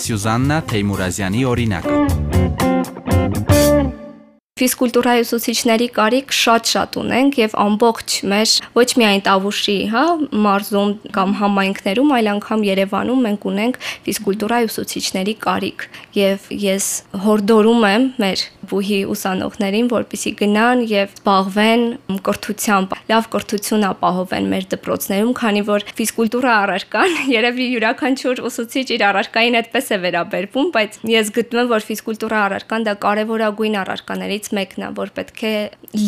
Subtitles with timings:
[0.00, 1.96] Սյուզաննա Թեյմուրազյանի օրինակը։
[4.60, 10.02] ֆիզկուլտուրայի ուսուցիչների կարիք շատ-շատ ունենք եւ ամբողջ մեր ոչ միայն Տավուշի, հա,
[10.46, 13.78] մարզում կամ համայնքներում, այլ անգամ Երևանում մենք ունենք
[14.08, 15.86] ֆիզկուլտուրայի ուսուցիչների կարիք
[16.20, 16.90] եւ ես
[17.24, 21.84] հորդորում եմ մեր բուհի ուսանողներին, որպիսի գնան եւ զբաղվեն
[22.26, 29.58] կրթությամբ, լավ կրթություն ապահովեն մեր դպրոցներում, քանի որ ֆիզկուլտուրա առարկան երևի յուրաքանչյուր ուսուցիչ իր առարկային
[29.60, 35.12] այդպես է վերաբերվում, բայց ես գտնում որ ֆիզկուլտուրա առարկան դա կարևորագույն առարկաներից մեկն է, որ
[35.20, 35.54] պետք է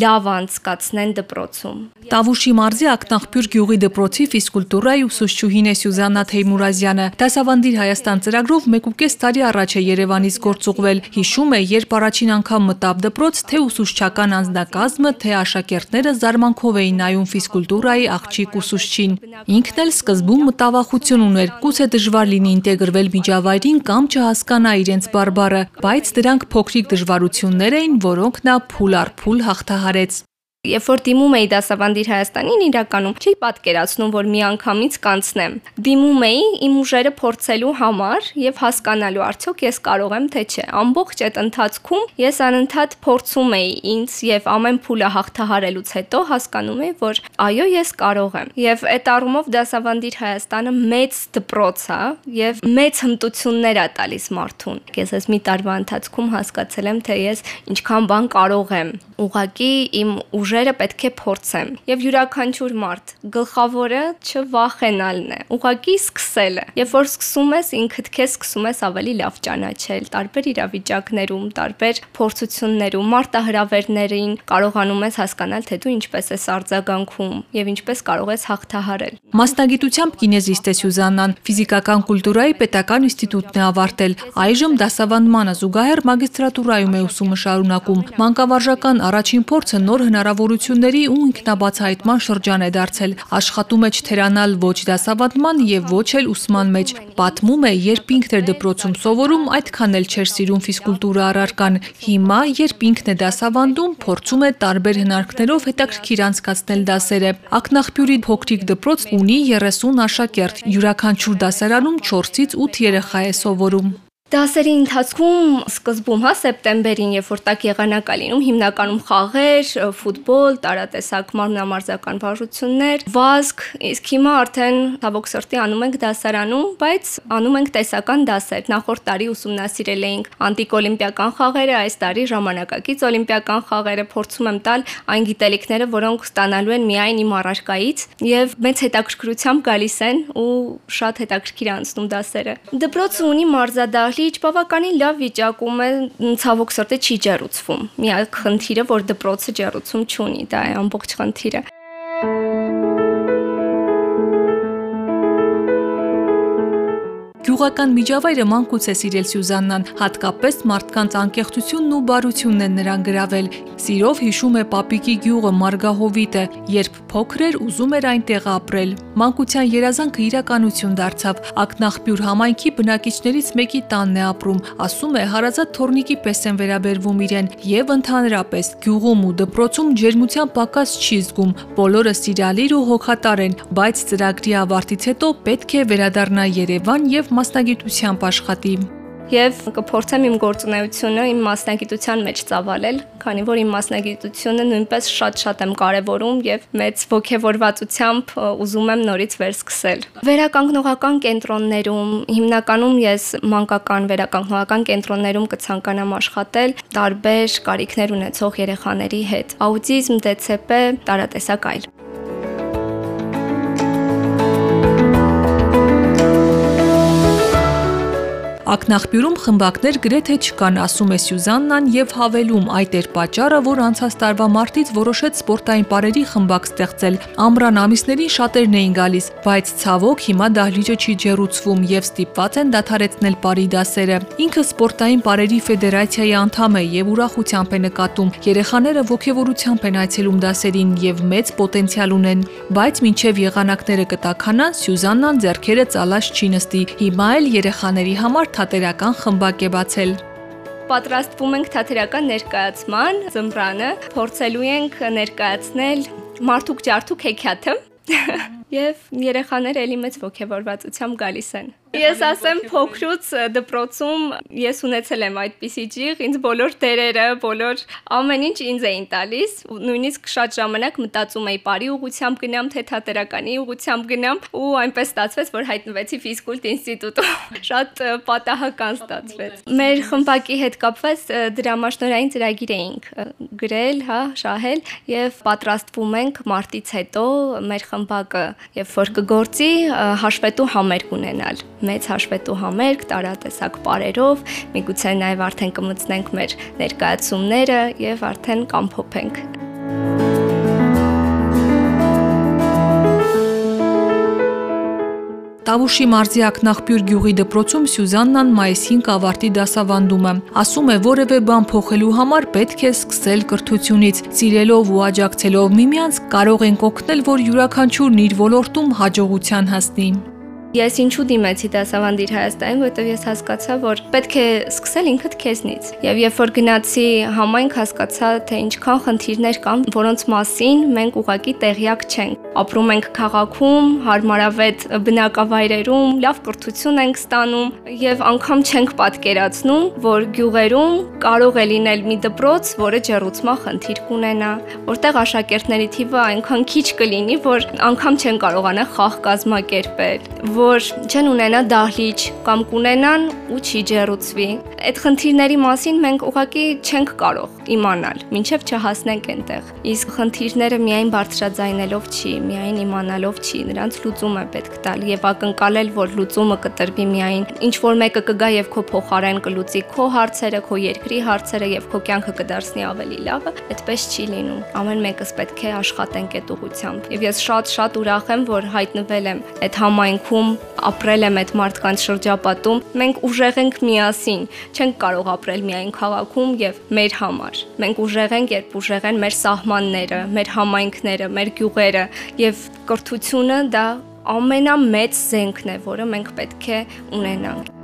[0.03, 1.79] լավ անցկացնեն դպրոցում։
[2.13, 9.43] Տավուշի մարզի Ակնախբյուր գյուղի դպրոցի ֆիզկուլտուրայի ուսուցչուհին է Սյուզաննա Թեյմուրազյանը։ Դասավանդիր Հայաստան ծրագրով 1.5 տարի
[9.49, 15.31] առաջ է Երևանից գործուղվել։ Հիշում է, երբ առաջին անգամ մտավ դպրոց, թե ուսուցչական անձնակազմը, թե
[15.39, 19.15] աշակերտները զարմանքով էին նայում ֆիզկուլտուրայի աղջիկ ուսուցչին։
[19.57, 26.13] Ինքն էլ սկզբում մտավախություն ուներ, գուցե դժվար լինի ինտեգրվել միջավայրին կամ չհասկանա իրենց բարբառը, բայց
[26.19, 30.23] դրանք փոքրիկ դժվարություններ էին, որոնք նա փուլ առ փուլ հաղթահարեց։
[30.63, 35.55] Երբ որ դիմում էի դասավանդիր Հայաստանին, իրականում չի պատկերացնում, որ մի անգամից կանցնեմ։
[35.87, 41.23] Դիմում էի իմ ուժերը փորձելու համար եւ հասկանալու արդյոք ես կարող եմ թե չէ։ Ամբողջ
[41.27, 47.21] այդ ընթացքում ես անընդհատ փորձում էի ինձ եւ ամեն փուլը հաղթահարելուց հետո հասկանում էի, որ
[47.43, 51.99] այո, ես կարող եմ։ Եվ այդ առումով դասավանդիր Հայաստանը մեծ դպրոց է
[52.39, 57.45] եւ մեծ հմտություններ է տալիս մարդուն։ Ես այս մի տարվա ընթացքում հասկացել եմ, թե ես
[57.73, 58.91] ինչքան բան կարող եմ։
[59.23, 59.71] Ուղղակի
[60.03, 66.91] իմ ուժ ուժերը պետք է փորձեմ։ Եվ յուրաքանչյուր մարդ գլխավորը չվախենալն է, ուղակի սկսելը։ Երբ
[66.93, 74.35] որ սկսում ես, ինքդ քեզ սկսում ես ավելի լավ ճանաչել տարբեր իրավիճակներում, տարբեր փորձություններում, մարտահրավերներին
[74.53, 80.69] կարողանում ես հասկանալ, թե դու ինչպես ես արձագանքում եւ ինչպես կարող ես հաղթահարել։ Մասնագիտությամբ կինեզիստ
[80.69, 84.13] է Սյուզաննան, ֆիզիկական կուլտուրայի պետական ինստիտուտն է ավարտել։
[84.43, 92.19] Այժմ դասավանդմանը զուգահեռ մագիստրատուրայում է ուսումը շարունակում։ Մանկավարժական առաջին փորձը նոր հնարավոր հնարավորությունների ու ինքնաբացահայտման
[92.23, 97.71] շրջան է դարձել։ Աշխատում է չթերանալ ոչ դասավանդման եւ ոչ էլ ուսման մեջ։ Պատմում է,
[97.87, 103.15] երբ ինքն էր դպրոցում սովորում, այդքան էլ չէր սիրում ֆիզկուլտուրա առարկան։ Հիմա, երբ ինքն է
[103.23, 111.37] դասավանդում, փորձում է տարբեր հնարքներով հետաքրքիր անցկացնել դասերը։ Ակնախբյուրի փոքրիկ դպրոց ունի 30 աշակերտ։ Յուրաքանչյուր
[111.47, 113.93] դասարանում 4-ից 8 երեխա է սովորում։
[114.33, 119.67] Դասերի ընթացքում սկզբում, հա, սեպտեմբերին, երբ որ տակ եղանակ է լինում, հիմնականում խաղեր,
[119.99, 123.61] ֆուտբոլ, տարատեսակ մարմնամարզական վարժություններ, վազք,
[123.93, 129.27] իսկ հիմա արդեն ցավոք սրտի անում ենք դասարանում, բայց անում ենք տեսական դասեր։ Նախորդ տարի
[129.33, 135.89] ուսումնասիրել էինք անտիկ օլիմպիական խաղերը, այս տարի ժամանակակից օլիմպիական խաղերը փորձում եմ տալ այն գիտելիքները,
[135.93, 140.49] որոնք ստանալու են միայն իմ առարկայից եւ մեծ հետաքրքրությամբ գալիս են ու
[140.97, 145.87] շատ հետաքրքիր անցնում դասերը։ Դպրոցը ունի մարզադահլի Քիչ բավականին լավ վիճակում է,
[146.39, 151.67] ցավոք սրտի չի ջերուցվում։ Միակ խնդիրը, որ դպրոցը ջերուցում չունի, դա է ամբողջ խնդիրը։
[157.43, 163.49] Գյուղական միջավայրը մանկուց է սիրել Սյուզաննան, հատկապես մարդկանց անկեղծությունն ու բարությունն են նրան գրավել։
[163.83, 170.21] Սիրով հիշում է Պապիկի գյուղը Մարգահովիտը, երբ փոքր էր ուզում էր այնտեղ ապրել։ Մանկության երազանքը
[170.23, 176.61] իրականություն դարձավ։ Ակնախբյուր համայնքի բնակիչներից մեկի տանն է ապրում, ասում է հարազատ թորնիկի պես են
[176.63, 183.43] վերաբերվում իրեն եւ ընդհանրապես գյուղում ու դպրոցում ջերմության պակաս չի զգում։ Բոլորը սիրալիր ու հոգատար
[183.43, 188.75] են, բայց ծրագրի ավարտից հետո պետք է վերադառնա Երևան եւ մասնագիտությամբ աշխատի
[189.31, 195.71] եւ կփորձեմ իմ գործունեությունը իմ մասնագիտության մեջ ծավալել, քանի որ իմ մասնագիտությունը նույնպես շատ-շատ եմ
[195.79, 198.35] կարևորում եւ մեծ ողջավորվածությամբ
[198.65, 208.15] ուզում եմ նորից վերսկսել։ Վերականգնողական կենտրոններում հիմնականում ես մանկական վերականգնողական կենտրոններում կցանկանամ աշխատել տարբեր կարիքներ
[208.19, 211.93] ունեցող երեխաների հետ՝ աուտիզմ, ԴՑՊ, տարատեսակ այլ։
[218.73, 224.47] Ակնախբյուրում խմբակներ գրեթե չկան, ասում է Սյուզաննան եւ հավելում, այդ էր պատճառը, որ անցած տարվա
[224.53, 230.95] մարտից որոշեց սպորտային բարերի խմբակ ստեղծել։ Ամռան ամիսներին շատերն էին գալիս, բայց ցավոք հիմա դահլիճը
[231.03, 237.13] չի ջերուցվում եւ ստիպված են դադարեցնել բարի դասերը։ Ինքը սպորտային բարերի ֆեդերացիայի անդամ է եւ
[237.13, 242.43] ուրախությամբ է նկատում։ Երեխաները ողջավորությամբ են այցելում դասերին եւ մեծ պոտենցիալ ունեն,
[242.73, 249.63] բայց մինչեւ եղանակները կտականան, Սյուզաննան ձեռքերը ցալած չի նստի։ Հիմա էլ երեխաների համար թատերական խմբակ
[249.67, 250.11] է բացել
[250.87, 256.03] պատրաստվում ենք թատերական ներկայացման զմբրանը, փորձելու ենք ներկայացնել
[256.47, 257.75] Մարտուկ ջարդուկ հեքիաթը
[258.79, 264.23] եւ երեխաները ելի մեծ ողջավորվածությամբ գալիս են։ Ես ասեմ փոքրուց դպրոցում
[264.57, 267.83] ես ունեցել եմ այդպիսի ջիղ, ինձ բոլոր դերերը, բոլոր
[268.17, 269.53] ամեն ինչ ինձ էին տալիս,
[269.83, 275.51] նույնիսկ շատ ժամանակ մտածում էի բարի ուղությամբ գնամ, թե թատերականի ուղությամբ գնամ ու այնպես ստացվեց,
[275.53, 277.29] որ հայտնվեցի ֆիզկուլտ ինստիտուտում։
[277.69, 281.27] Շատ պատահական ստացվեց։ Մեր խմբակի հետ կապված
[281.61, 283.07] դրամաշնորային ծրագիր էինք
[283.61, 287.25] գրել, հա, շահել եւ պատրաստվում ենք մարտից հետո
[287.69, 288.43] մեր խմբակը
[288.81, 289.71] եւ որ կգործի
[290.23, 294.45] հաշվետու համերգ ունենալ մեծ հաշվետու համերգ տարատեսակ բարերով,
[294.77, 299.43] միգուցե նաև արդեն կմցնենք մեր ներկայացումները եւ արդեն կամփոփենք։
[305.63, 310.33] Տավուշի մարզի ակնախբյուր գյուղի դպրոցում Սյուզաննան մայիսին կավարտի դասավանդում է։
[310.63, 316.67] Ասում է, որևէ բան փոխելու համար պետք է սկսել կրթությունից։ Սիրելով ու աջակցելով միմյանց կարող
[316.67, 320.11] ենք օգնել, որ յուրաքանչյուրն իր ոլորտում հաջողության հասնի։
[320.73, 326.21] Ես ինչու դիմեցի դասավանդիր Հայաստանին, որովհետև ես հասկացա, որ պետք է սկսել ինքդ քեզնից։ Եվ
[326.23, 327.05] երբ որ գնացի
[327.35, 333.85] համայնք, հասկացա, թե ինչքան խնդիրներ կան, որոնց մասին մենք ուղակի տեղյակ չենք։ Ապրում ենք քաղաքում,
[334.07, 337.69] հարմարավետ բնակավայրերում, լավ կրթություն ենք ստանում
[338.01, 344.51] եւ անգամ չենք պատկերացնում, որ գյուղերում կարող է լինել մի դպրոց, որը ջեռուցման խնդիր կունենա,
[344.89, 350.29] որտեղ աշակերտների թիվը այնքան քիչ կլինի, որ անգամ չեն կարողանա խաղ կազմակերպել,
[350.63, 354.45] որ չեն ունենա դահլիճ կամ կունենան ու չի ջերուցվի։
[354.83, 362.07] Այդ խնդիրների մասին մենք ուղղակի չենք կարող իմանալ, ինչև չհասնենք այնտեղ։ Իսկ խնդիրները միայն բարձրաձայնելով
[362.13, 367.45] չի, միայն իմանալով չի, նրանց լուծում է պետք տալ եւ ակնկալել, որ լուծումը կտրվի միայն
[367.67, 372.03] ինչ որ մեկը կգա եւ քո փոխարեն կլուծի քո հարցերը, քո երկրի հարցերը եւ քո
[372.11, 377.27] կյանքը կդարձնի ավելի լավը, այդպես չի լինում։ Ամեն մեկս պետք է աշխատենք այդ ուղությամբ։ Եվ
[377.29, 380.52] ես շատ-շատ ուրախ եմ, որ հայտնվել եմ այդ համայնքում
[380.89, 386.81] ապրել եմ այդ մարդկանց շրջապատում, մենք ուժեղ ենք միասին, չենք կարող ապրել միայն քաղաքում եւ
[386.99, 392.07] մեր համար։ Մենք ուժեղ ենք, երբ ուժեղ են մեր սահմանները, մեր համայնքները, մեր գյուղերը
[392.43, 393.85] եւ կրթությունը դա
[394.33, 396.83] ամենամեծ զենքն է, որը մենք պետք է
[397.19, 397.82] ունենանք։